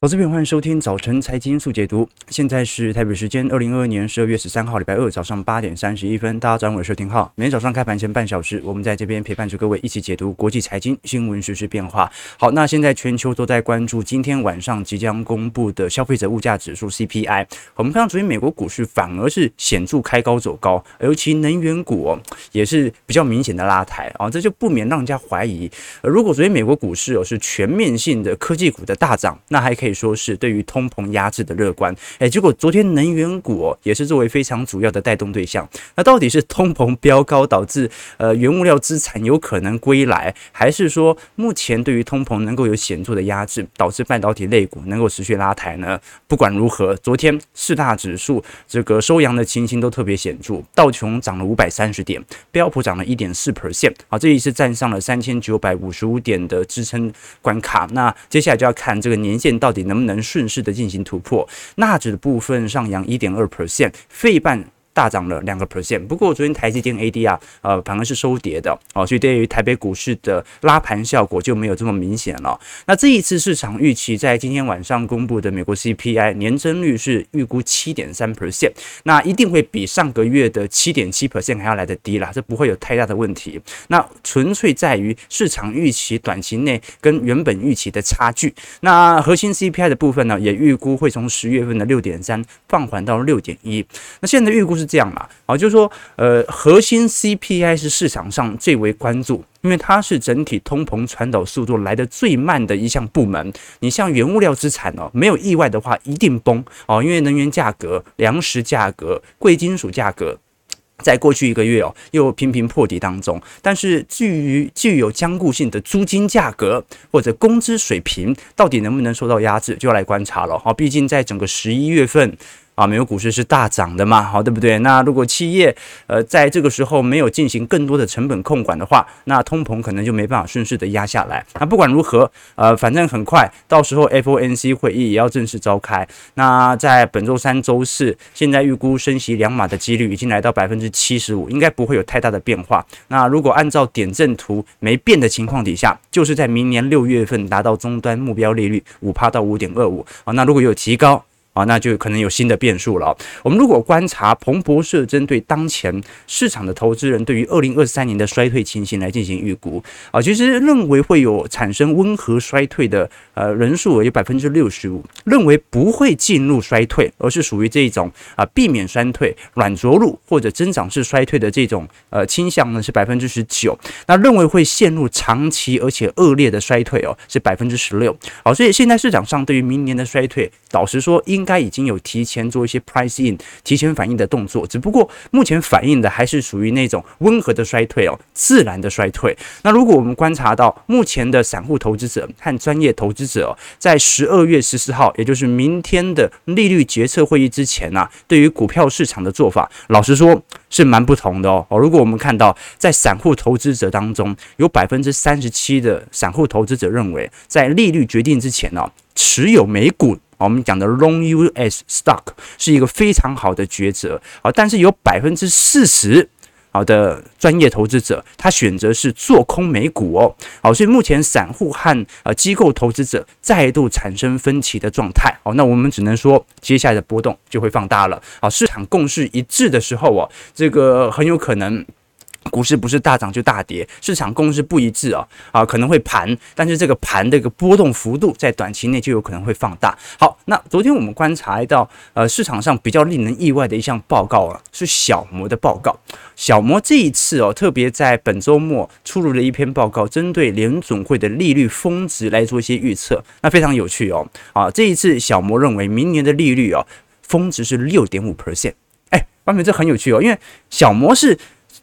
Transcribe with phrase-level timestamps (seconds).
[0.00, 2.08] 投资朋友，欢迎收听早晨财经速解读。
[2.28, 6.38] 现在是台北时间二零二二年十二月十三号，礼拜二早上八点三十一分。
[6.38, 7.32] 大家早上好，我是廷浩。
[7.34, 12.08] 每天早上开盘前半小时，我们在这边陪伴着各位一起解读国际财经新闻、时事变化。
[12.38, 17.48] 好，那现在全球都在关注今天晚上即将公布的消费者物价指数 CPI。
[17.74, 22.16] 我们看到昨天美国股市反而是显著开高走高，尤其能源股
[22.52, 25.68] 也是比较明显的拉抬啊，这就不免让人家怀疑，
[26.04, 29.87] 如果昨天美国股市哦是全面性的科技股的大涨，那还可以。
[29.88, 35.66] 可以说是对于通膨压制的乐观，哎，结果昨天能源股也是作为非常主要的带动对象。
[35.96, 45.98] 那到底是通膨飙高导致呃原物料资产有可能归来，还是说目前对于通膨能够有显著的压制，导致半导体类股能够持续拉抬呢？
[46.26, 57.88] 不管如何，昨天四大指数这个收阳的情形都特别显著，道琼涨了五百三十点，标普涨了一点四 percent，啊，这一次站上了三千九百五十五点的支撑关卡。
[57.92, 59.77] 那接下来就要看这个年线到底。
[59.84, 61.48] 能不能顺势的进行突破？
[61.76, 64.64] 纳指的部分上扬一点二 percent，费半。
[64.98, 72.58] 大涨了两个 percent，不过昨天台积电 ADR 呃反而是收跌的哦，所以对于台北股市的拉盘效果就没有这么明显了。
[72.86, 78.72] 那这一次市场预期在今天晚上公布的美国 CPI 年增率是预估七点三 percent，
[79.04, 83.60] 那一定会比上个月的七点七 percent 还要来得低啦，这不会有太大的问题。
[83.86, 88.52] 那纯粹在于市场预期短期内跟原本预期的差距。
[88.80, 93.86] 那核心 CPI 的部分呢，也预估会从十月份的六点三放缓到六点一。
[94.18, 94.87] 那现在预估是。
[94.88, 103.52] 这样嘛，啊，就是说，呃，核心 CPI 是市场上最为关注，因为它是整体通膨传导速度来得最慢的一项部门。
[103.80, 110.38] 你像原物料资产哦，没有意外的话一定崩哦，因为能源价格、粮食价格、贵金属价格，
[110.98, 113.40] 在过去一个月哦又频频破底当中。
[113.60, 120.58] 但是至于具有坚固性的租金价格或者工资水平，到底能不能受到压制，就要来观察了。
[120.58, 122.36] 好，毕竟在整个十一月份。
[122.78, 124.78] 啊，美国股市是大涨的嘛，好，对不对？
[124.78, 125.74] 那如果企业
[126.06, 131.44] 呃在这个时候没有进行更多的成本控管的话，那通膨可能就没办法顺势的压下来。
[131.58, 136.06] 那不管如何，呃，反正很快到时候 FOMC 会议也要正式召开。
[136.34, 142.86] 那在本周三、周四，现在预估升息两码的几率已经来到百分之七十五，应该不会有太大的变化。
[143.08, 150.32] 那如果按照点阵图没变的情况底下，就是在明年六月份达到终端目标利率五趴到五点二五啊。
[150.34, 151.24] 那如果有提高，
[151.58, 153.16] 啊，那就可能有新的变数了。
[153.42, 159.82] 我们如果观察彭博社针对当前市场的投资人对于二零二三年的衰退情形来进行预估
[160.12, 173.76] 啊，其实认为会有产生温和衰退的呃人数有百分之六十五，认为不会进入衰退，而是属于这种啊避免衰退、软着陆或者增长式衰退的这种呃倾向呢是百分之十九。
[174.06, 178.16] 那认为会陷入长期而且恶劣的衰退哦是百分之十六。
[178.44, 181.47] 好，所以现在市场上对于明年的衰退，老实说应。
[181.48, 189.34] 该已经有提前做一些 price in 提前反应的动作，只不过目前反应的还是属于那种温和的衰退哦，自然的衰退。
[189.62, 201.66] 那如果我们观察到目前的散户投资者和专业投资者哦，在十二月十四号，也就是明天的利率决策会议之前啊，对于股票市场的做法，老实说是蛮不同的哦。
[201.70, 210.18] 如果我们看到在散户投资者当中，有百分之三十七的散户投资者认为，在利率决定之前呢，持有美股。
[210.38, 212.22] 我们讲的 long US stock
[212.56, 216.28] 是一个非常好的抉择啊，但是有百分之四十
[216.70, 231.84] 好的专业投资者，他选择是做空美股哦，好，所以目前散户和呃机构投资者再度产生分歧的状态哦，那我们只能说接下来的波动就会放大了好，市场共识一致的时候哦，这个很有可能。
[232.48, 239.96] 股市不是大涨就大跌，市场共识不一致啊啊，可能会盘，但是这个盘的一个波动幅度在短期内就有可能会放大。
[240.18, 245.98] 好，那昨天我们观察到，呃，市场上比较令人意外的一项报告啊，是小摩的报告。
[246.36, 254.26] 小摩这一次哦，特别在本周末出炉了一篇报告，针对联准会的利率峰值来做一些预测，那非常有趣哦。
[254.52, 256.86] 啊，这一次小摩认为明年的利率哦，
[257.22, 258.74] 峰值是六点五 percent。
[259.10, 260.38] 哎，外面这很有趣哦，因为
[260.70, 261.38] 小摩是。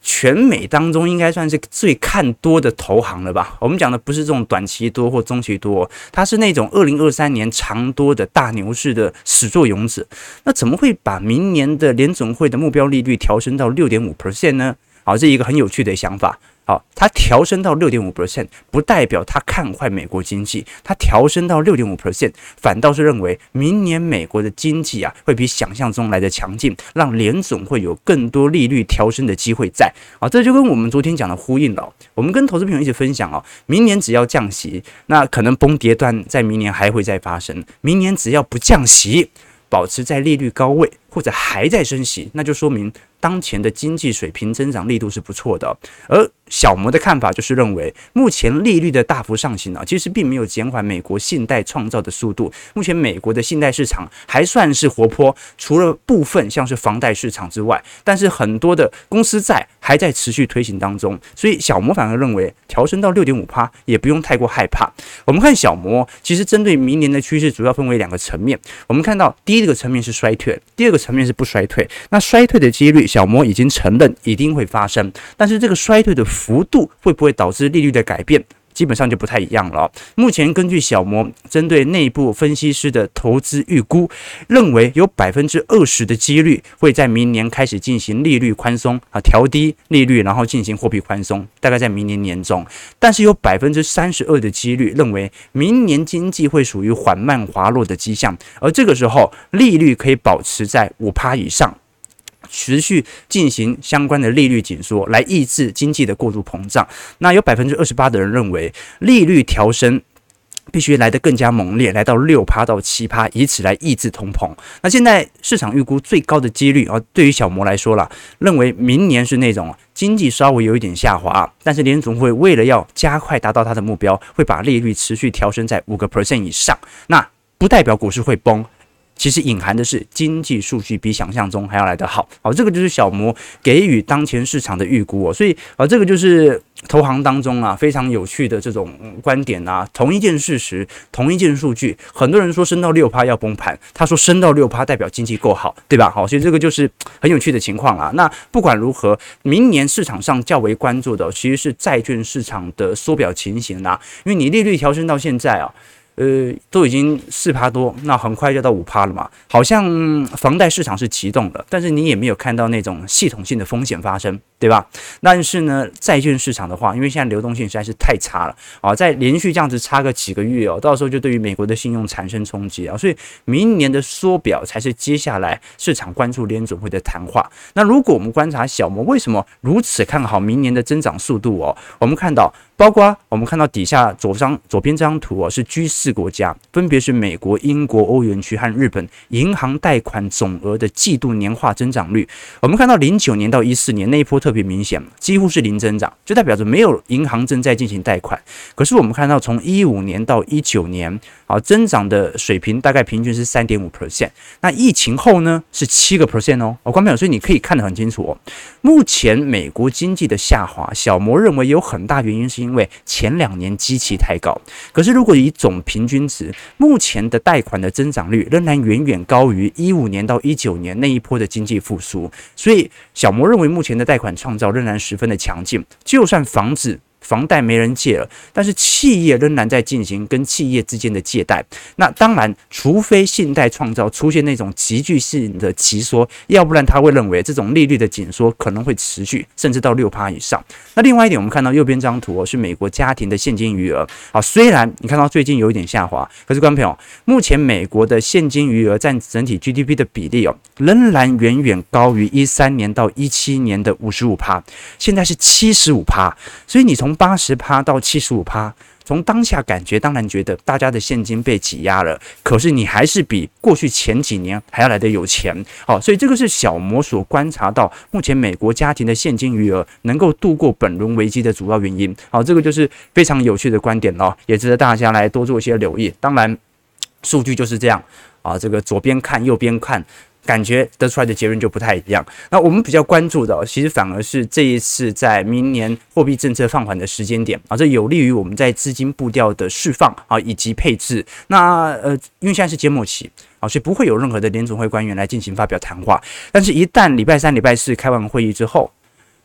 [0.07, 3.57] 全美当中应该算是最看多的投行了吧？
[3.59, 10.05] 我们讲的不是这种短期多或中期多，它是那种二零二三年长多的大牛市的始作俑者。
[10.43, 14.75] 那怎么会把明年的联总会的目标利率调升到六点五 percent 呢？
[15.03, 16.37] 好，这一个很有趣的想法。
[16.65, 20.65] 好，它调升到六点五 percent，不代表它看坏美国经济。
[20.83, 29.93] 它调升到六点五 percent，反倒是认为明年美国的经济啊会比想象中来的强劲，让联总会有更多利率调升的机会在。
[30.19, 31.93] 啊，这就跟我们昨天讲的呼应了。
[32.15, 37.63] 我们跟投资朋友一起分享哦，明年只要降息，那可能崩跌段在明年还会再发生。
[37.81, 39.29] 明年只要不降息，
[39.69, 42.91] 保持在利率高位或者还在升息，那就说明。
[43.17, 45.75] 当前的经济水平增长力度是不错的，
[46.07, 52.53] 而小摩的看法就是认为，目前利率的大幅上行呢，其实并没有减缓美国信贷创造的速度。
[52.75, 61.17] 目前美国的信贷市场还算是活泼，除了部分像是房贷市场之外，但是很多的公司债还在持续推行当中。
[61.35, 64.87] 所以小摩反而认为，调升到六点五趴也不用太过害怕。
[65.25, 68.59] 我们看小摩，其实针对明年的趋势，主要分为两个层面。
[68.85, 71.87] 我们看到第一个层面是衰退，第二个层面是不衰退。
[72.09, 78.43] 那衰退的几率，小摩已经承认一定会发生，但是这个衰退的幅度会不会导致利率的改变？
[78.75, 79.91] 基本上就不太一样了。
[80.13, 84.07] 目前根据小摩针对内部分析师的投资预估，
[84.47, 92.63] 认为有百分之二十的几率会在明年开始进行利率宽松啊，调低利率，然后进行货币宽松，大概在明年年中。
[92.99, 101.73] 但是有百分之三十二的几率认为明年经济会属于缓慢滑落的迹象，而这个时候利率可以保持在五趴以上。
[102.49, 106.87] 持续进行相关的利率紧缩，来抑制经济的过度膨胀。
[107.19, 110.01] 那有百分之二十八的人认为，利率调升
[110.71, 114.51] 必须来得更加猛烈，来到六趴到七趴，以此来抑制通膨。
[114.81, 118.09] 那现在市场预估最高的几率啊，对于小摩来说啦，
[118.39, 126.77] 认为明年是那种经济稍微有一点下滑，但是联总会为了要加快达到它的目标，会把利率持续调升在五个 percent 以上。
[127.07, 127.25] 那
[127.57, 128.65] 不代表股市会崩。
[129.15, 146.09] 其实隐含的是经济数据比想象中还要来得好，好，这个就是小摩给予当前市场的预估哦，所以啊，这个就是投行当中啊非常有趣的这种观点啊，同一件事实，同一件数据，很多人说升到六趴要崩盘，他说升到六趴代表经济够好，对吧？
[146.09, 146.89] 好，所以这个就是
[147.21, 148.11] 很有趣的情况啊。
[148.15, 155.73] 那不管如何，明年市场上较为关注的其实是债券市场的缩表情形啦，因为你利率调升到现在啊。
[156.15, 159.29] 呃，都已经四趴多，那很快就到五趴了嘛。
[159.49, 164.83] 好像房贷市场是启动了，但是你也没有看到那种系统性的风险发生，对吧？
[165.21, 172.97] 但是呢，债券市场的话，因为现在流动性实在是太差了啊，再连续这样子差个几个月哦，到时候就对于美国的信用产生冲击啊。
[172.97, 173.15] 所以
[173.45, 177.47] 明年的缩表才是接下来市场关注联准会的谈话。
[177.75, 182.51] 那如果我们观察小摩为什么如此看好明年的增长速度哦，我们看到。
[182.77, 192.27] 包括我们看到底下左张左边这张图哦，是 G 四国家，分别是美国、英国、欧元区和日本银行贷款总额的季度年化增长率。
[192.61, 198.41] 我们看到零九年到一四年那一波特别明显，几乎是零增长，就代表着没有银行正在进行贷款。
[198.73, 204.31] 可是我们看到从一五年到一九年，啊，增长的水平大概平均是三点五 percent。
[204.61, 208.37] 那疫情后呢是七个 percent 哦，哦，观众朋友，所以你可以看得很清楚哦。
[208.81, 212.65] 目前美国经济的下滑，小摩认为有很大原因是。
[212.65, 214.59] 因为前两年基期太高，
[214.91, 226.99] 可是如果以总平均值，目前的贷款的增长率仍然远远高于一五年到一九年那一波的经济复苏，所以小摩认为目前的贷款创造仍然十分的强劲，就算房子。
[227.25, 231.63] 房贷没人借了，但是企业仍然在进行跟企业之间的借贷。
[231.95, 240.63] 那当然，除非信贷创造出现那种急剧性的急缩，要不然他会认为这种利率的紧缩可能会持续，甚至到六趴以上。
[240.93, 244.39] 那另外一点，我们看到右边这张图哦，是美国家庭的现金余额好。
[244.41, 254.63] 虽然你看到最近有一点下滑，可是观众朋友，目前美国的现金余额占整体 GDP 的比例哦，仍然远远高于一三年到一七年的五十五趴，
[254.99, 256.35] 现在是七十五趴。
[256.67, 265.55] 所以你从八十趴到七十五趴，从当下感觉当然觉得大家的现金被挤压了，可是你还是比过去前几年还要来得有钱。
[265.87, 272.15] 好，所以这个是小摩所观察到目前美国家庭的现金余额能够度过本轮危机的主要原因。
[272.29, 276.13] 好，这个就是非常有趣的观点哦，也值得大家来多做一些留意。
[276.19, 276.57] 当然，
[277.23, 278.03] 数据就是这样
[278.41, 280.03] 啊，这个左边看右边看。
[280.45, 282.25] 感觉得出来的结论就不太一样。
[282.49, 291.25] 那我们比较关注的，其实反而是这一次在明年货币政策放缓的时间点啊，这有利于我们在资金步调的释放啊，以及配置。
[291.47, 296.21] 那呃，因为现在是揭幕期啊，所以不会有任何的联准会官员来进行发表谈话。
[296.51, 298.91] 但是，一旦礼拜三、礼拜四开完会议之后，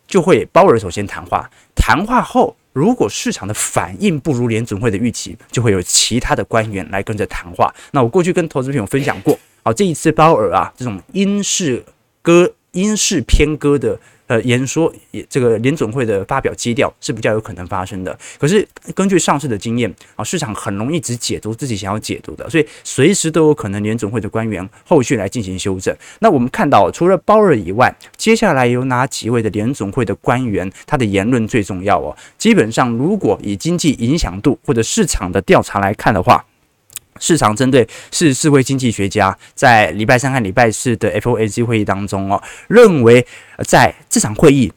[0.07, 1.49] 就会鲍尔首先谈话。
[1.75, 7.73] 谈话后，如果市场的反应不如联准会的预期，就会有其他的官员来跟着谈话。
[7.93, 9.39] 那我过去跟投资朋友分享过。
[9.63, 11.85] 好，这一次鲍尔啊，这种英式
[12.23, 14.91] 歌、英式偏歌的呃言说，
[15.29, 18.19] 这个联总会的发表基调是比较有可能发生的。
[18.39, 25.95] 可是根据上次的经验啊，市场很容易只解读自己想要解读的，所以随时都有可能联总会的官员后续来进行修正。
[26.21, 32.17] 那我们看到，除了鲍尔以外，接下来有哪几位的联总会的官员，他的言论最重要哦？
[32.39, 36.43] 基本上，如果以经济影响度或者市场的调查来看的话，
[37.21, 43.25] 市场针对四十四位经济学家在礼拜三和礼拜四的 FOMC 会议当中哦，认为
[43.65, 44.73] 在这场会议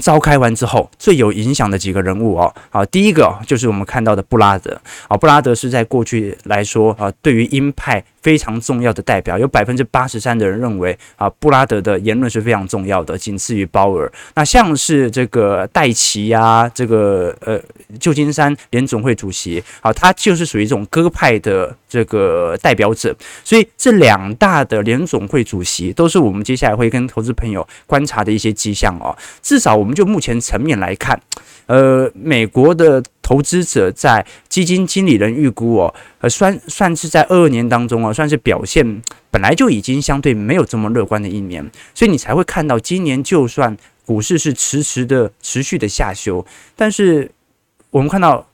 [0.00, 8.02] 召开完之后最有影响的几个人物哦，啊，第一个就是我们看到的布拉德啊，布拉德是在过去来说啊，对于鹰派。
[8.22, 14.10] 非常重要的代表，有百分之八十三的人认为啊，布拉德的言论是非常重要的，仅次于鲍尔。
[14.34, 17.60] 那像是这个戴奇呀，这个呃
[17.98, 23.14] 旧金山联总会主席啊，他就是属于这种鸽派的这个代表者。
[23.44, 29.16] 所以这两大的联总会主席都是我们接下来会跟投资朋友观察的一些迹象哦。
[29.42, 31.20] 至少我们就目前层面来看，
[31.66, 33.02] 呃，美国的。
[33.32, 43.74] 投资者在基金经理人预估哦，呃，算算是在二二年当中啊，算是表现本来就已经相对没有这么乐观的一年，所以你才会看到今年就算
[44.04, 46.44] 股市是迟迟的持续的下修，
[46.76, 47.30] 但是
[47.88, 48.46] 我们看到。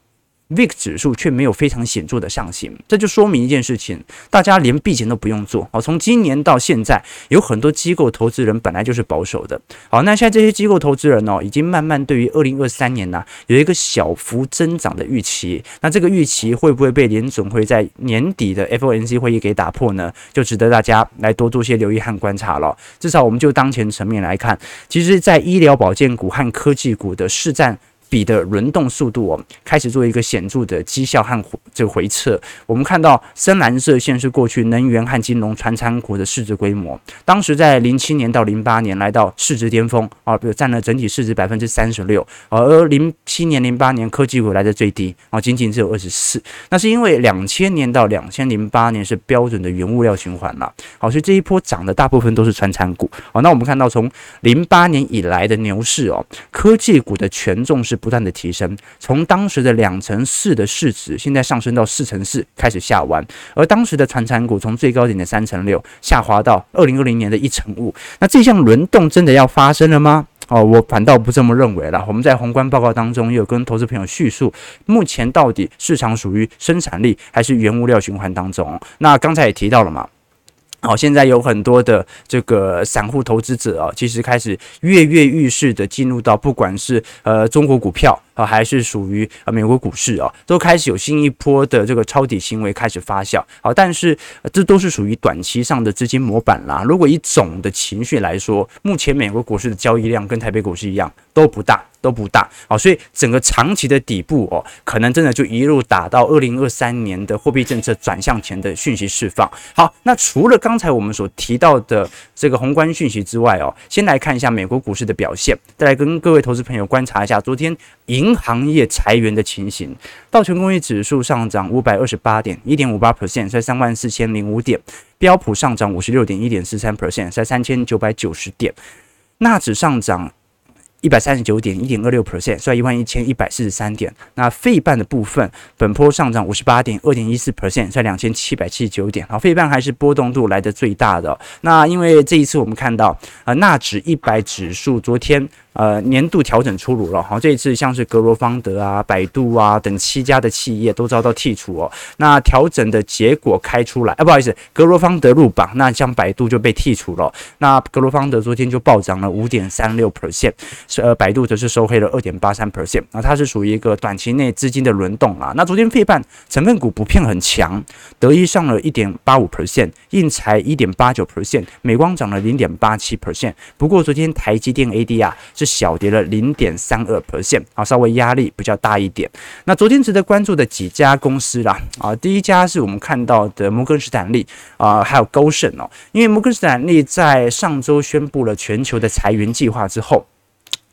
[0.51, 5.69] VIX 指数却没有非常显著的上行，这就说明一件事情：大家连避险都不用做。
[5.71, 9.61] 好，从今年到现在，有很多机构投资人本来就是保守的。
[9.91, 15.63] 好，那现在这些机构投资人哦，已经慢慢对于二零二三年呢、有一个小幅增长的预期。
[15.83, 20.11] 那这个预期会不会被联准会在年底的 FOMC 会议给打破呢？
[20.33, 22.75] 就值得大家来多做些留意和观察了。
[22.99, 27.79] 至少我们就当前层面来看，其实，在医疗保健股和科技股的市占。
[28.09, 31.43] 比的轮动速度哦，开始做一个显著的绩效和
[31.75, 32.41] 这个回撤。
[32.67, 46.43] 我们看到深蓝色线是过去能源和金融传产股的市值规模，当时在零七年到零八年来到市值巅峰啊，比如占了整体市值百分之三十六，而零七年零八年科技股来的最低啊，仅仅只有二十四。
[46.71, 53.11] 那是因为两千年到两千零八年是标准的原物料循环了，好，所以这一波涨的大部分都是传产股。
[53.33, 54.11] 好，那我们看到从
[54.41, 57.98] 零八年以来的牛市哦，科技股的权重是。
[57.99, 63.23] 不断的提升，从当时的两成四的市值，现在上升到四成四，开始下弯。
[63.55, 67.95] 而当时的传产股从最高点的三成六，下滑到二零二零年的一成五。
[68.21, 70.27] 那这项轮动真的要发生了吗？
[70.49, 72.03] 哦，我反倒不这么认为了。
[72.09, 74.51] 我们在宏观报告当中也有跟投资朋友叙述，
[74.87, 78.81] 目前到底市场属于生产力还是原物料循环当中？
[78.99, 80.09] 那刚才也提到了嘛。
[80.81, 88.19] 好，现在有很多的这个散户投资者啊，其实开始跃跃欲试的进入到，不管是呃中国股票。
[88.39, 93.43] 啊，还是属于呃美国股市啊，都开始有新一波的这个抄底行为开始发酵。
[93.61, 94.17] 好，但是
[94.53, 96.85] 这都是属于短期上的资金模板啦。
[96.87, 102.49] 如果以总的情绪来说，目前美国股市的交易量跟台北股市一样都不大，都不大。
[102.69, 109.51] 好，所以整个长期的底部哦，可能真的就一路打到二零二三年的货币政策转向前的讯息释放。
[109.75, 117.77] 好，那除了刚才我们所提到的这个宏观讯息之外哦，先来看一下美国股市的表现，再来跟各位投资朋友观察一下昨天
[118.07, 118.29] 银。
[118.29, 119.97] 银行业裁员的情形，
[120.29, 124.79] 道琼工业指数上涨五百二十八点，一点五八 percent，在三万四千零五点；
[125.17, 128.71] 标普上涨五十六点，一点四三 percent，在三千九百九十点；
[129.39, 130.31] 纳指上涨
[131.01, 134.13] 一百三十九点，一点二六 percent，在一万一千一百四十三点。
[134.35, 139.27] 那费半的部分，本波上涨五十八点，二点一四 percent，在两千七百七十九点。
[139.29, 141.39] 好，费半还是波动度来的最大的。
[141.61, 145.49] 那因为这一次我们看到，呃，纳指一百指数昨天。
[145.75, 151.93] 呃，年度调整出炉了，好，这一次像是格罗方德啊、百度啊等七家的企业都遭到剔除哦。
[152.17, 157.33] 那调整的结果开出来，啊，不好意思，格罗方德入榜，那像百度就被剔除了。
[157.59, 160.53] 那格罗方德昨天就暴涨了五点三六 percent，
[160.89, 163.05] 是呃，百度则是收黑了二点八三 percent。
[163.13, 165.53] 那它是属于一个短期内资金的轮动啊。
[165.55, 167.81] 那昨天费半成分股普遍很强，
[168.19, 173.53] 德一上了一点八五 percent，应材一点八九 percent，美光涨了零点八七 percent。
[173.77, 179.31] 不过昨天台积电 ADR 是小跌了零点三二 percent，啊，稍微压力比较大一点。
[179.65, 184.47] 那昨天值得关注的几家公司啦，啊，第一家是我们看到的摩根士丹利
[184.79, 190.25] 啊，还有高盛哦，因为摩根士丹利在上周宣布了全球的裁员计划之后。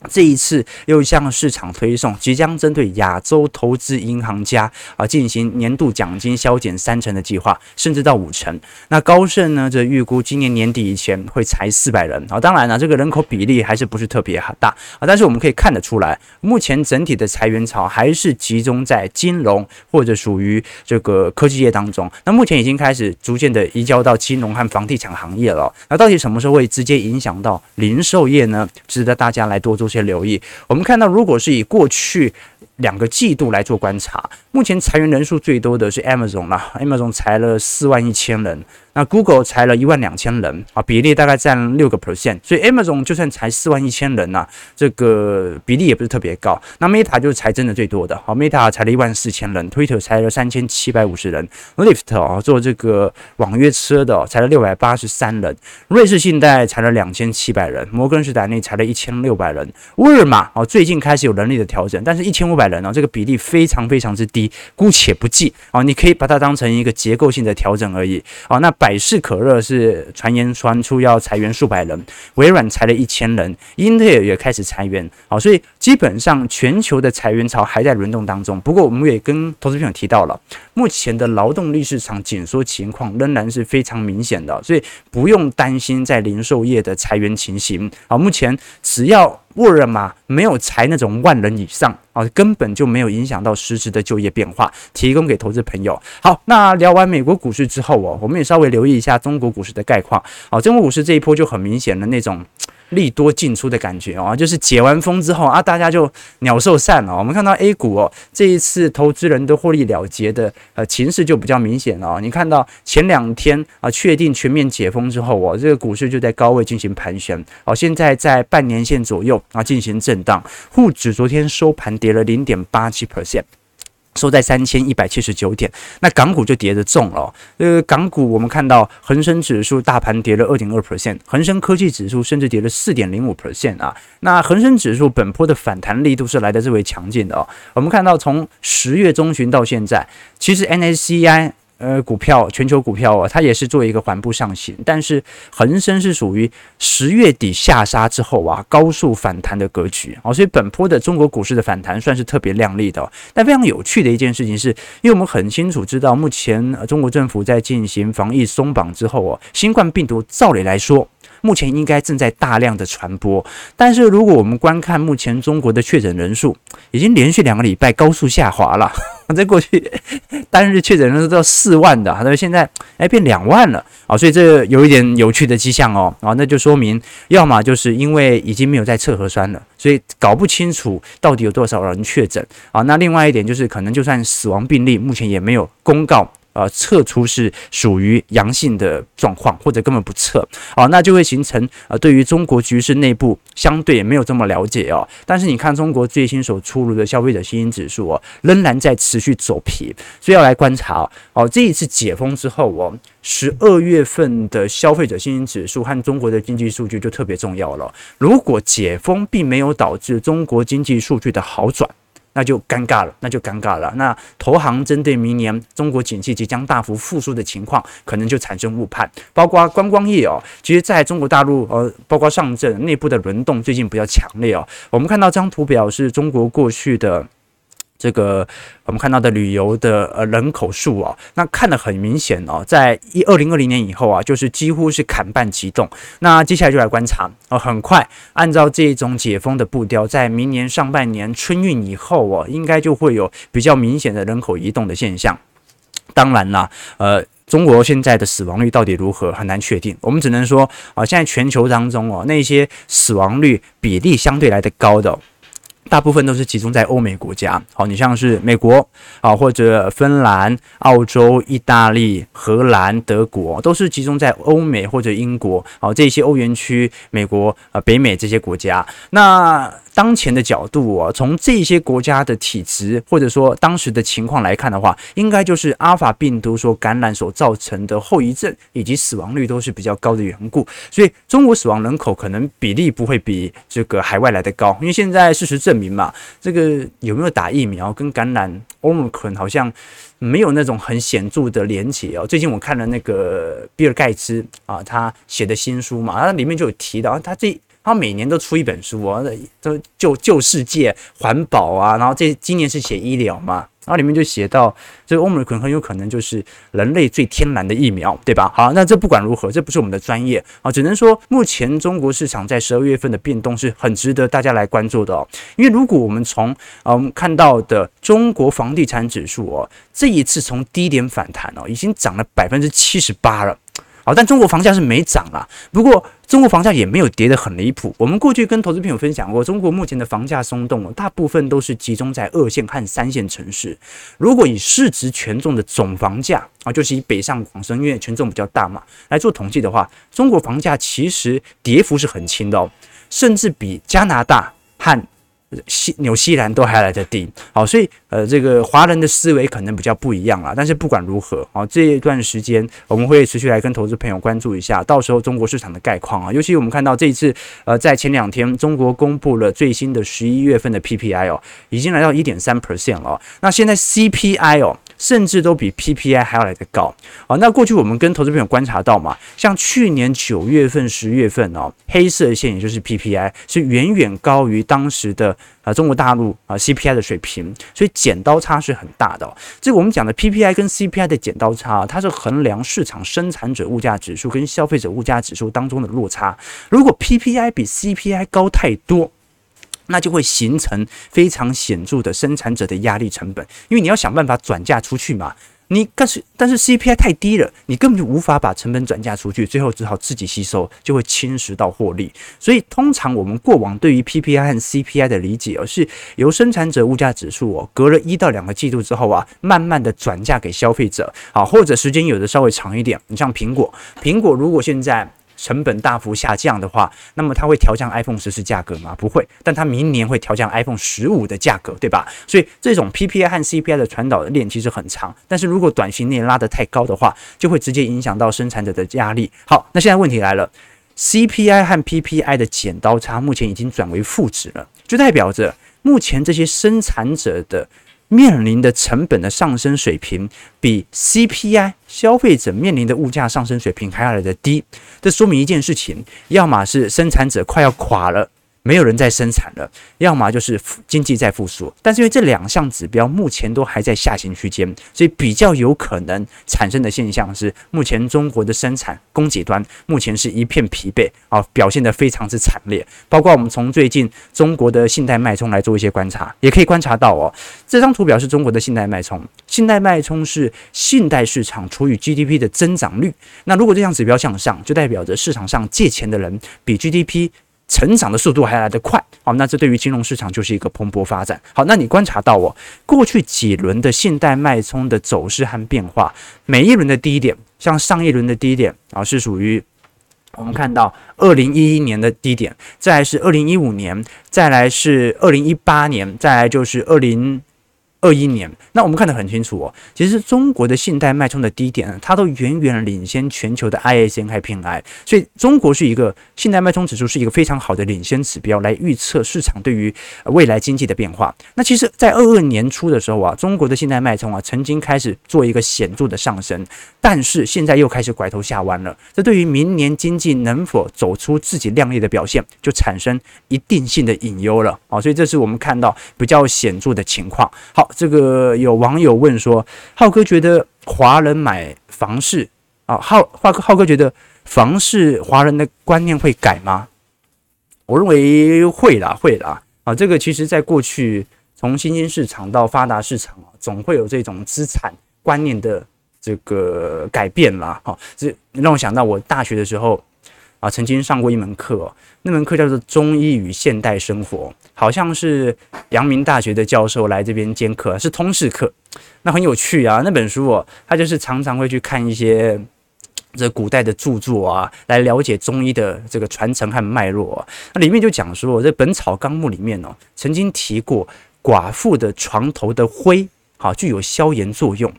[0.08, 8.60] 这一次又向市场推送，即将针对亚洲投资银行家啊进行年度奖金削减三成的计划，甚至到五成。
[8.88, 12.38] 那高盛呢，则预估今年年底以前会裁四百人啊。
[12.38, 15.06] 当然了，这个人口比例还是不是特别大啊。
[15.06, 22.08] 但是我们可以看得出来，目前整体的裁员潮还是集中在金融或者属于这个科技业当中。
[22.24, 25.72] 那目前已经开始逐渐的移交到金融和房地产行业了。
[25.88, 28.68] 那到底什么时候会直接影响到零售业呢？
[28.86, 30.40] 值得大家来多做些留意。
[30.66, 32.32] 我们看到，如果是以过去
[32.76, 38.64] 两个季度来做观察，目前裁员人数最多的是 Amazon 啦，Amazon 裁了四万一千人。
[38.96, 46.58] 那 Google 裁了一万两千人啊，比例大概占六个 percent，所以 Amazon 就算裁四万一千人呐、啊，这个比例也不是特别高。
[46.78, 55.54] 那 Meta 就是裁真的最多的，好，Meta 裁了一万四千人，Twitter 裁了三千七百五十人，Lyft 啊做这个网约车的裁了六百八十三人，
[55.88, 68.72] 瑞士信贷裁了两千七百人，摩根士丹利裁了一千六百人，沃尔玛啊最近开始有人力的调整，但是一千五百人呢，这个比例非常非常之低，姑且不计啊，你可以把它当成一个结构性的调整而已啊，那。
[68.86, 78.60] 百事可乐是传言传出要裁员数百人，微软裁了一千人，英特尔也开始裁员，好，所以基本上全球的裁员潮还在轮动当中。
[78.62, 80.36] 不过我们也跟投资朋友提到了，
[80.74, 87.88] 目前的劳动力市场紧缩情况仍然是非常明显的，所以不用担心在零售业的裁员情形。
[88.08, 95.96] 好，目前只要沃尔玛没有裁那种万人以上啊，根本就没有影响到实质的就业变化，提供给投资朋友。
[96.20, 100.20] 好，那聊完美国股市之后哦，我们也稍微留意一下中国股市的概况。
[100.50, 102.44] 好，中国股市这一波就很明显的那种。
[102.90, 107.16] 利多进出的感觉哦，就是解完封之后啊，大家就鸟兽散了。
[107.16, 112.20] 我们看到 A 股哦，这一次投资人都获利了结的呃情势就比较明显了哦。
[112.20, 123.42] 你看到前两天啊，确定全面解封之后哦，这个股市就在高位进行盘旋哦，现在在半年线左右啊进行震荡，沪指昨天收盘跌了零点八七 percent。
[124.16, 125.70] 收在三千一百七十九点，
[126.00, 127.32] 那港股就跌得重了。
[127.58, 133.94] 呃，港股我们看到恒生指数大盘跌了二点二 percent，恒生科技指数甚至跌了四点零五 percent 啊。
[134.20, 137.46] 那恒生指数本波的反弹力度是来的最为强劲的哦。
[137.74, 140.06] 我们看到从十月中旬到现在，
[140.38, 141.52] 其实 N A C I。
[141.78, 153.12] 呃，股票全球股票啊，它也是做一个缓步上行，但是恒生是属于十月底下杀之后啊，高速反弹的格局啊，所以本波的中国股市的反弹算是特别亮丽的。
[153.34, 154.70] 但非常有趣的一件事情是，
[155.02, 161.06] 因为我们很清楚知道，目前中国政府在进行防疫松绑之后啊，新冠病毒照理来说。
[161.40, 163.44] 目前应该正在大量的传播，
[163.76, 166.56] 但是如果我们观看目前中国的确诊人数，
[166.90, 168.92] 已经连续两个礼拜高速下滑了。
[169.34, 169.90] 在过去
[170.50, 182.82] 单日确诊人数都要四万的，那现在哎变两万了啊，所以这有一点有趣的迹象哦啊，那就说明要么就是因为已经没有在测核酸了，所以搞不清楚到底有多少人确诊啊。
[182.82, 186.30] 那另外一点就是可能就算死亡病例，目前也没有公告。
[186.56, 190.40] 呃，测出是属于阳性的状况，或者根本不测，
[190.74, 195.06] 哦，那就会形成呃，对于中国局势内部相对也没有这么了解哦。
[195.26, 201.46] 但是你看中国最新所出炉的消费者信心指数哦，仍然在持续走皮，所以要来观察哦。
[201.46, 207.92] 这一次解封之后哦，十二月份的消费者信心指数和中国的经济数据就特别重要了。
[208.16, 211.88] 如果解封并没有导致中国经济数据的好转，
[212.36, 213.90] 那就尴尬了，那就尴尬了。
[213.96, 219.10] 那投行针对明年中国景气即将大幅复苏的情况，可能就产生误判。
[219.32, 224.68] 包括观光业哦，其实在中国大陆呃，包括上证内部的轮动最近比较强烈哦。
[224.90, 227.26] 我们看到这张图表是中国过去的。
[227.98, 228.46] 这个
[228.84, 235.88] 我们看到的旅游的呃人口数啊，那看得很明显哦，在一二零二零年以后啊，就是几乎是砍半急冻。
[236.20, 245.38] 那接下来就来观察哦，很快按照这种解封的步调，在明年上半年春运以后哦，应该就会有比较明显的人口移动的现象。
[246.14, 255.18] 当然啦，呃，中国现在的死亡率到底如何很难确定，我们只能说啊，现在全球当中哦，那些死亡率比例相对来的高的。
[255.88, 258.86] 大部分都是集中在欧美国家，好，你像是美国
[259.20, 269.72] 啊，或者芬兰、澳洲、意大利、荷兰、德国，都是集中在欧美或者英国，好，这些欧元区、美国啊、北美这些国家，那。
[269.96, 289.72] 当前的角度啊，从这些国家的体质或者说当时的情况来看的话，应该就是阿尔法病毒所感染所造成的后遗症以及死亡率都是比较高的缘故，所以中国死亡人口可能比例不会比这个海外来的高，因为现在事实证明嘛，这个有没有打疫苗跟感染 Omicron 好像
[290.18, 292.26] 没有那种很显著的连结哦。
[292.26, 297.58] 最近我看了那个比尔盖茨啊，他写的新书嘛，他里面就有提到他这。
[297.86, 299.22] 他每年都出一本书啊，
[299.62, 303.68] 都救救世界、环保啊，然后这今年是写医疗嘛。
[303.84, 304.74] 然后里面就写到，
[305.06, 308.50] 这个欧美可能很有可能就是人类最天然的疫苗，对吧？
[308.52, 315.24] 好，那这不管如何，这不是我们的专业啊，只能说目前中国市场在十二月份的变动是很值得大家来关注的哦。
[315.54, 323.56] 因为如果我们从嗯看到的中国房地产指数哦，这一次从低点反弹哦，已经涨了百分之七十八了。
[324.06, 325.48] 好，但中国房价是没涨啦。
[325.72, 327.92] 不过，中国房价也没有跌得很离谱。
[327.98, 333.76] 我们过去跟投资朋友分享过，中国目前的房价松动，大部分都是集中在二线和三线城市。
[334.16, 342.70] 如果以市值权重的总房价啊，就是以北上广深，因为权重比较大嘛，来做统计的话，中国房价其实跌幅是很轻的哦，
[343.10, 345.02] 甚至比加拿大和
[345.68, 350.52] 西纽西兰都还来得低，好，所以呃，这个华人的思维可能比较不一样啦。
[350.56, 356.32] 但是不管如何，啊，这一段时间我们会持续来跟投资朋友关注一下，到时候中国市场的概况啊。
[356.32, 357.32] 尤其我们看到这一次，
[357.64, 363.20] 呃，在前两天，中国公布了最新的十一月份的 PPI 哦，已经来到一点三 percent 了。
[363.40, 364.76] 那现在 CPI 哦。
[364.98, 366.94] 甚至都比 PPI 还要来得高
[367.26, 367.36] 啊！
[367.36, 379.36] 那过去我们跟投资朋友观察到嘛，像去年九月份、十月份哦，黑色线也就是 PPI 是远远高于当时的啊中国大陆啊 CPI 的水平，所以剪刀差是很大的。
[379.60, 386.36] 这我们讲的 PPI 跟 CPI 的剪刀差啊，它是衡量市场生产者物价指数跟消费者物价指数当中的落差。
[386.70, 389.10] 如果 PPI 比 CPI 高太多，
[389.86, 395.34] 那就会形成非常显著的生产者的压力成本，因为你要想办法转嫁出去嘛。
[395.68, 402.12] 你但是但是 CPI 太低了，你根本就无法把成本转嫁出去，最后只好自己吸收，就会侵蚀到获利。
[402.38, 413.00] 所以通常我们过往对于 PPI 和 CPI 的理解，而是由生产者物价指数哦，隔了一到两个季度之后啊，慢慢的转嫁给消费者啊，或者时间有的稍微长一点。
[413.08, 415.12] 你像苹果，苹果如果现在。
[415.36, 418.94] 成本大幅下降的话，那么它会调降 iPhone 十四价格吗？
[418.96, 422.06] 不会，但它明年会调降 iPhone 十五的价格，对吧？
[422.26, 429.30] 所以这种 PPI 和 CPI 的传导链其实很长，但是如果短期内拉得太高的话，就会直接影响到生产者的压力。
[429.46, 430.50] 好，那现在问题来了
[430.96, 437.68] ，CPI 和 PPI 的剪刀差目前已经转为负值了，就代表着目前这些生产者的。
[438.08, 440.28] 面临的成本的上升水平
[440.60, 444.62] 比 CPI 消费者面临的物价上升水平还要来的低，
[445.00, 448.30] 这说明一件事情：要么是生产者快要垮了。
[448.66, 462.84] 没有人在生产了，要么就是经济在复苏，但是因为这两项指标目前都还在下行区间，所以比较有可能产生的现象是，目前中国的生产供给端目前是一片疲惫啊，表现得非常之惨烈。
[463.08, 467.32] 包括我们从最近中国的信贷脉冲来做一些观察，也可以观察到哦，
[467.68, 473.14] 这张图表是中国的信贷脉冲，信贷脉冲是信贷市场除以 GDP 的增长率。
[473.44, 477.30] 那如果这项指标向上，就代表着市场上借钱的人比 GDP。
[477.68, 481.40] 成长的速度还来得快，好，那这对于金融市场就是一个蓬勃发展。
[481.52, 489.62] 好，那你观察到哦，过去几轮的信贷脉冲的走势和变化，每一轮的低点，像上一轮的低点啊，是属于
[490.34, 497.42] 我们看到二零一一年的低点，再来是二零一五年，再来是二零一八年，再来就是二零。
[498.00, 499.74] 二一年，那我们看得很清楚哦。
[499.94, 509.92] 其实中国的信贷脉冲的低点，它都远远领先全球的 ISM 和 PMI，所以中国是一个信贷脉冲指数是一个非常好的领先指标，来预测市场对于
[510.26, 511.34] 未来经济的变化。
[511.54, 516.64] 那其实，在二二年初的时候啊，中国的信贷脉冲啊，曾经开始做一个显著的上升，
[517.00, 518.96] 但是现在又开始拐头下弯了。
[519.12, 525.00] 这对于明年经济能否走出自己亮丽的表现，就产生一定性的隐忧了啊。
[525.00, 527.50] 所以这是我们看到比较显著的情况。
[527.74, 527.90] 好。
[527.96, 532.46] 这个有网友问说：“浩哥觉得华人买房市
[532.84, 534.12] 啊，浩浩哥浩哥觉得
[534.44, 536.86] 房市华人的观念会改吗？”
[537.86, 539.94] 我认为会啦，会啦啊！
[539.94, 545.82] 这个其实在过去从新兴市场到发达市场啊，总会有这种资产观念的
[546.20, 547.80] 这个改变啦。
[547.82, 550.02] 哈，这让我想到我大学的时候。
[550.58, 555.56] 啊，曾经上过一门课，那门课叫做《中医与现代生活》，好像是
[555.88, 558.70] 阳明大学的教授来这边兼课，是通识课。
[559.22, 562.60] 那很有趣啊，那本书哦，他就是常常会去看一些
[563.32, 567.48] 这古代的著作啊，来了解中医的这个传承和脉络啊。
[567.72, 571.08] 那里面就讲说，这《本草纲目》里面哦，曾经提过
[571.42, 574.92] 寡妇的床头的灰，好，具有消炎作用。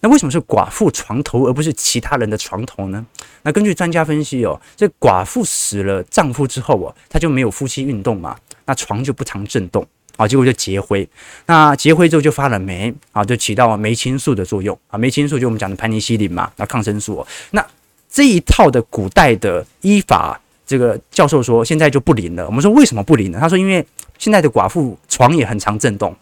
[0.00, 3.06] 那为什么是寡妇床头而不是其他人的床头呢？
[3.42, 11.08] 那根据专家分析哦，这寡妇死了丈夫之后哦，她就没有夫妻运动嘛，那床就不常震动啊，结果就结灰。
[11.46, 17.26] 那结灰之后就发了霉啊，就起到霉青素的作用啊，霉青素就我们讲的盘尼西林嘛，那抗生素。
[17.50, 17.64] 那
[18.08, 22.46] 这一套的古代的医法这个教授说现在就不灵了。
[22.46, 23.38] 我们说为什么不灵呢？
[23.40, 23.84] 他说因为
[24.18, 26.14] 现在的寡妇床也很常震动。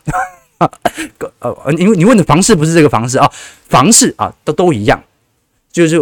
[1.40, 3.30] 呃，因为你问的房事不是这个房事啊，
[3.68, 5.02] 房事啊都都一样，
[5.72, 6.00] 就是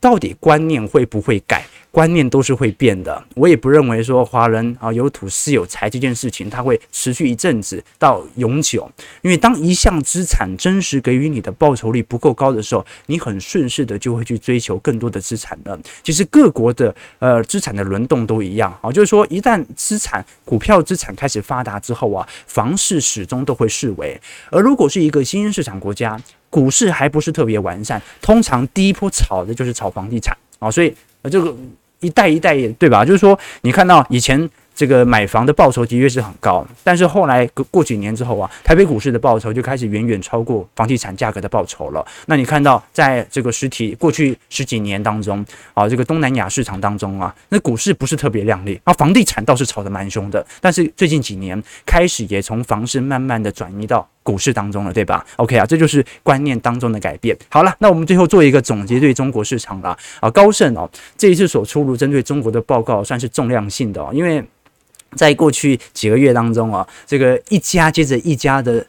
[0.00, 1.64] 到底观念会不会改？
[1.90, 8.88] 观念都是会变的，我也不认为说华人啊有土斯有财这件事情，它会持续一阵子到永久。
[9.22, 15.78] 因为当一项资产真实给予你的报酬率不够高的时候，你很顺势的就会去追求更多的资产了。
[16.02, 24.20] 其实各国的呃资产的轮动都一样啊，就是说一旦资产股票资产开始发达之后啊，房市始终都会式微。
[24.50, 26.20] 而如果是一个新兴市场国家，
[26.50, 30.94] 股市还不是特别完善，通常第一波炒的就是炒房地产啊，所以。
[31.28, 31.54] 这个
[32.00, 33.04] 一代一代对吧？
[33.04, 42.06] 就是说，你看到以前这个买房的报酬的确是很高，但是后来过几年之后啊，台北股市的报酬就开始远远超过房地产价格的报酬了。
[42.26, 50.46] 那你看到在这个实体过去十几年当中啊，这个东南亚市场当中啊，那股市不是特别亮丽，啊，房地产倒是炒得蛮凶的。
[50.60, 54.08] 但是最近几年开始也从房市慢慢的转移到。
[54.28, 57.34] 股市当中了，对吧？OK 啊，这就是观念当中的改变。
[57.48, 60.86] 好了，那我们最后做一个总结，对中国市场了啊，高盛哦，
[61.16, 64.44] 这一次所出炉针对中国的报告算是重量性的哦，因为
[65.16, 68.86] 在过去几个月当中啊，这个一家接着一家的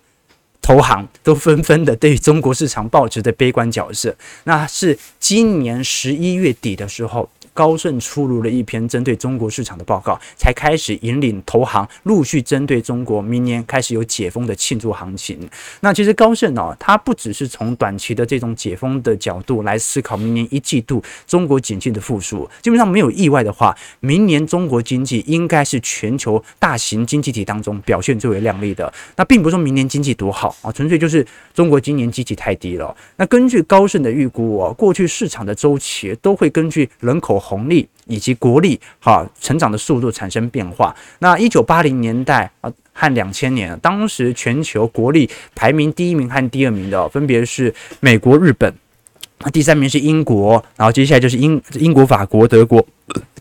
[0.61, 7.29] 投行都纷纷的对中国市场抱持的悲观角色，那是今年十一月底的时候。
[7.59, 15.37] 高盛出炉了一篇针对中国市场的报告，才开始引领投行陆续针对中国明年开始有解封的庆祝行情。
[15.81, 28.89] 那其实高盛哦，它不只是从短期的这种解封的角度来思考明年一季度中国经济的复苏，基本上没有意外的话，明年中国经济应该是全球大型经济体当中表现最为亮丽的。
[29.17, 32.95] 那并不是说明年经济多好啊，纯粹就是中国今年基期太低了。
[33.17, 37.37] 那根据高盛的预估哦，过去市场的周期都会根据人口。
[37.49, 40.95] 红利以及国力哈成长的速度产生变化。
[41.17, 48.71] 那一九八零年代啊和两千年，当时全球国力排名第一名和第二名的分别是美国、日本，
[49.51, 52.85] 第三名是英国，然后接下来就是英英国、法国、德国。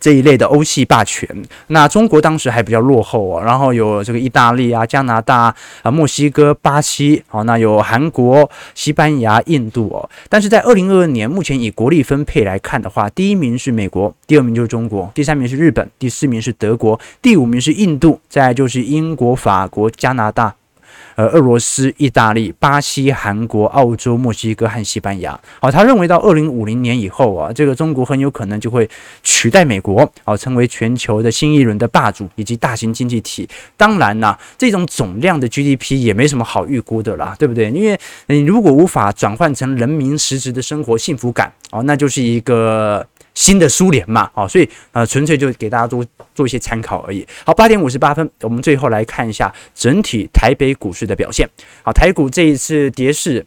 [0.00, 1.28] 这一类的欧系霸权，
[1.66, 10.08] 那中国当时还比较落后啊，然后有这个意大利啊、加拿大啊、墨西哥、巴西，好，那有韩国、西班牙、印度哦。
[10.28, 20.54] 但是在二零二二年，目前以国力分配来看的话，第一名是美国，第二名就是中国，第三名是日本，第四名是德国，第五名是印度，再就是英国、法国、加拿大。
[21.18, 28.88] 呃，俄罗斯、意大利、巴西、韩国、澳洲、墨西哥和西班牙，好，他认为到二零五零年以后啊，这个中国很有可能就会
[29.24, 33.48] 取代美国，好，成为全球的新一轮的霸主以及大型经济体。
[33.76, 37.68] 当然啦，这种总量的 GDP 也没什么好预估的啦，对不对？
[37.72, 43.04] 因为你如果无法转换成人民实质的生活幸福感，哦，那就是一个。
[43.38, 47.24] 新的苏联嘛，好，所以呃，纯粹就给大家做做一些参考而已。
[47.46, 51.48] 好，八点五十八分，我们最后来看一下整体台北股市的表现。
[51.84, 53.46] 好，台股这一次跌势。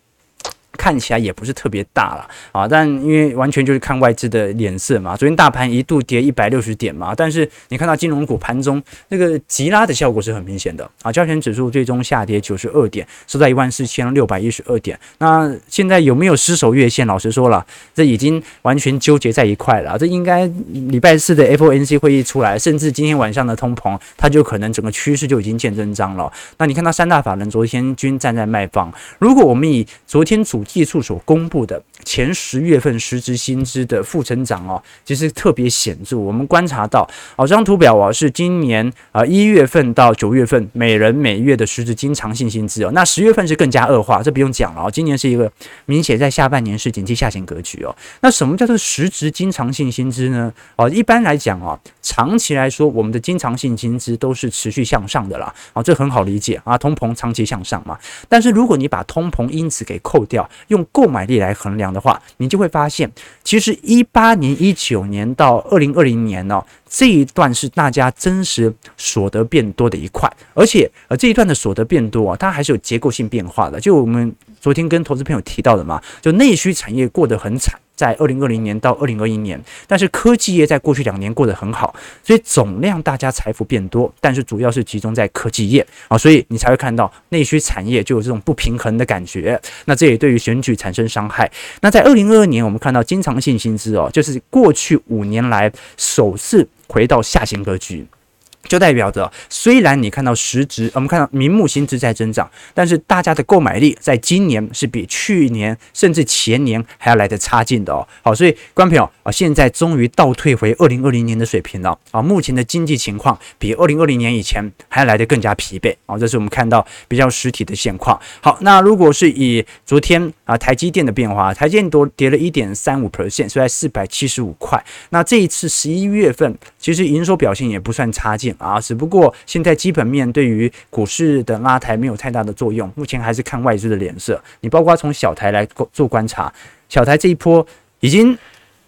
[0.78, 5.16] 看起来也不是特别大了啊，但因为完全就是看外资的脸色嘛。
[5.16, 11.12] 昨天大盘一度跌一百六十点嘛，但是你看到金融股盘中那个急拉的效果是很明显的啊。
[11.12, 15.00] 交权指数最终下跌九十二点，收在一万四千六百一十二点。
[15.20, 17.06] 那现在有没有失守月线？
[17.06, 19.98] 老实说了，这已经完全纠结在一块了。
[19.98, 26.32] 这应该礼拜四的 FOMC 会议出来，甚至今天晚上的通膨，它就可能整个趋势就已经见真章了。
[26.58, 28.94] 那你看到三大法人昨天均站在卖方。
[29.20, 31.84] 如果我们以昨天主技术所公布的。
[32.04, 36.18] 前十月份实质薪资的负成长哦，其实特别显著。
[36.18, 42.92] 我们观察到，哦，这张图表啊是今年啊一月份到九月份每人每月的实质经常性薪资哦。
[42.94, 44.92] 那十月份是更加恶化，这不用讲了哦。
[44.92, 45.52] 今年是一个
[45.86, 47.96] 明显在下半年是经济下行格局哦。
[48.22, 50.52] 那什么叫做实质经常性薪资呢？
[50.76, 55.54] 哦，一般来讲啊，长期来说，我们的经常性薪资都是持续向上的啦。
[55.74, 57.98] 啊，这很好理解啊，通膨长期向上嘛。
[58.28, 63.12] 但是如果你把通膨因子给扣掉，用购买力来衡量的话，你就会发现，
[63.44, 73.80] 其实一八年、一九年到二零二零年呢、这一段是大家真实所得变多的一块，而且呃这一段的所得变多啊，它还是有结构性变化的。
[73.80, 77.80] 就我们昨天跟投资朋友提到的嘛，就内需产业过得很惨。
[77.96, 89.60] 在二零二零年到二零二一年，但是科技业在过去两年过得很好，所以总量大家财富变多，但是主要是集中在科技业啊，所以你才会看到内需产业就有这种不平衡的感觉。
[89.86, 91.52] 那这也对于选举产生伤害。
[91.82, 98.06] 那在二零二二年，我们看到经常性薪资哦，就是过去五年来首次回到下行格局。
[98.68, 108.08] 就代表着，虽然你看到实值，我们看到名目薪资在增长，但是大家的购买力在今年是比去年甚至前年还要来得差劲的哦。
[108.22, 112.22] 好，所以观众朋友啊，现在终于倒退回二零二零年的水平了啊。
[112.22, 116.18] 目前的经济情况比二零二零年以前还要来得更加疲惫啊。
[116.18, 118.20] 这是我们看到比较实体的现况。
[118.42, 124.82] 好，那如果是以昨天啊台积电的变化，台积电多跌了一点三五 percent，所以在四百七十五块。
[125.10, 128.51] 那这一次十一月份其实营收表现也不算差劲。
[128.58, 134.42] 啊，只不过现在基本面对于股市的拉抬没有太大的作用，目前还是看外资的脸色。
[134.62, 136.52] 你包括从小台来做观察，
[136.90, 137.66] 小台这一波
[138.00, 138.38] 已经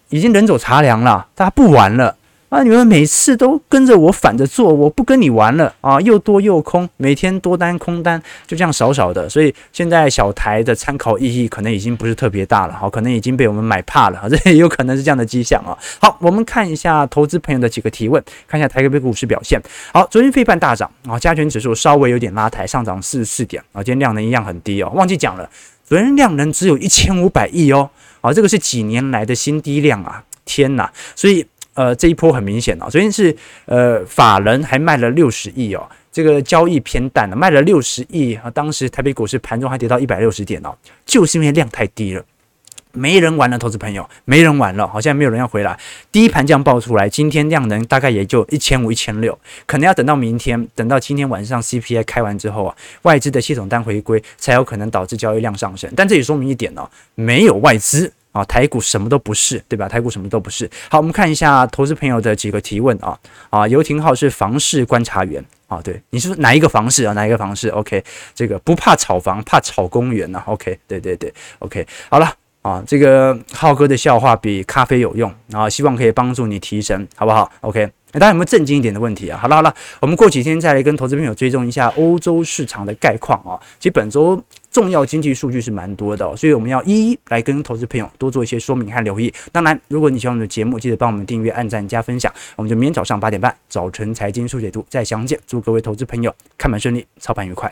[0.10, 2.16] 已经人走茶凉了，大家不玩了。
[2.54, 2.62] 啊！
[2.62, 6.00] 你们每次都跟着我反着做，我不跟你玩了啊！
[6.02, 15.74] 又多又空，每天多单空单就这样少少的，所以现在小台的参考意义可能已经不是特别大了，好，可能已经被我们买怕了， 这也有可能是这样的迹象啊。
[16.00, 19.60] 好，我们看一下投资朋友的几个提问，看一下台北股市表现。
[19.92, 25.50] 好，昨天费半大涨啊，加权指数稍微有点拉抬，上涨四十四点啊，今天量能一样很低哦，忘记讲了，
[25.84, 27.90] 昨天量能只有一千五百亿哦，
[28.22, 30.94] 啊，这个是几年来的新低量啊，天哪！
[31.16, 31.44] 所以。
[31.74, 38.50] 呃，这一波很明显哦，昨天是呃法人还卖了六十亿哦，这个交易偏淡了，卖了六十亿啊。
[38.52, 42.24] 当时台北股市盘中还跌到一百六十点哦，就是因为量太低了，
[42.92, 45.76] 没人玩了，投资朋友没人玩了，好像没有人要回来。
[46.12, 55.92] 第一盘这样爆出来，今天量能大概也就一千五、一千六，可能要等到明天，等到今天晚上 CPI 开完之后啊，外资的系统单回归，才有可能导致交易量上升。
[55.96, 58.14] 但这也说明一点哦，没有外资。
[58.34, 59.88] 啊，台股什么都不是，对吧？
[59.88, 60.70] 台股什么都不是。
[60.90, 63.18] 好，我们看一下投资朋友的几个提问啊
[63.50, 67.14] 啊，游廷浩是房市观察员啊，对，你是哪一个房市啊？
[67.14, 68.04] 哪一个房市？OK，
[68.36, 70.44] 这个不怕炒房，怕炒公园呐。
[70.48, 77.90] OK，对对对，OK，好了啊，这个浩哥的笑话比咖啡有用啊，希望可以帮助你提神，好不好？OK。
[78.20, 79.38] 大家有没有震惊一点的问题啊？
[79.38, 83.60] 好了好了，我们过几天再来跟投资朋友追踪一下欧洲市场的概况啊。
[83.80, 89.34] 其实本周重要经济数据是蛮多的，所以我们要一一来跟投资朋友多做一些说明和留意。
[89.52, 92.32] 当然，如果你喜欢我们的节目，记得帮我们订阅、按赞、加分享。
[92.56, 95.40] 我们就明天早上八点半早晨财经速解读再相见。
[95.46, 97.72] 祝各位投资朋友看盘顺利，操盘愉快。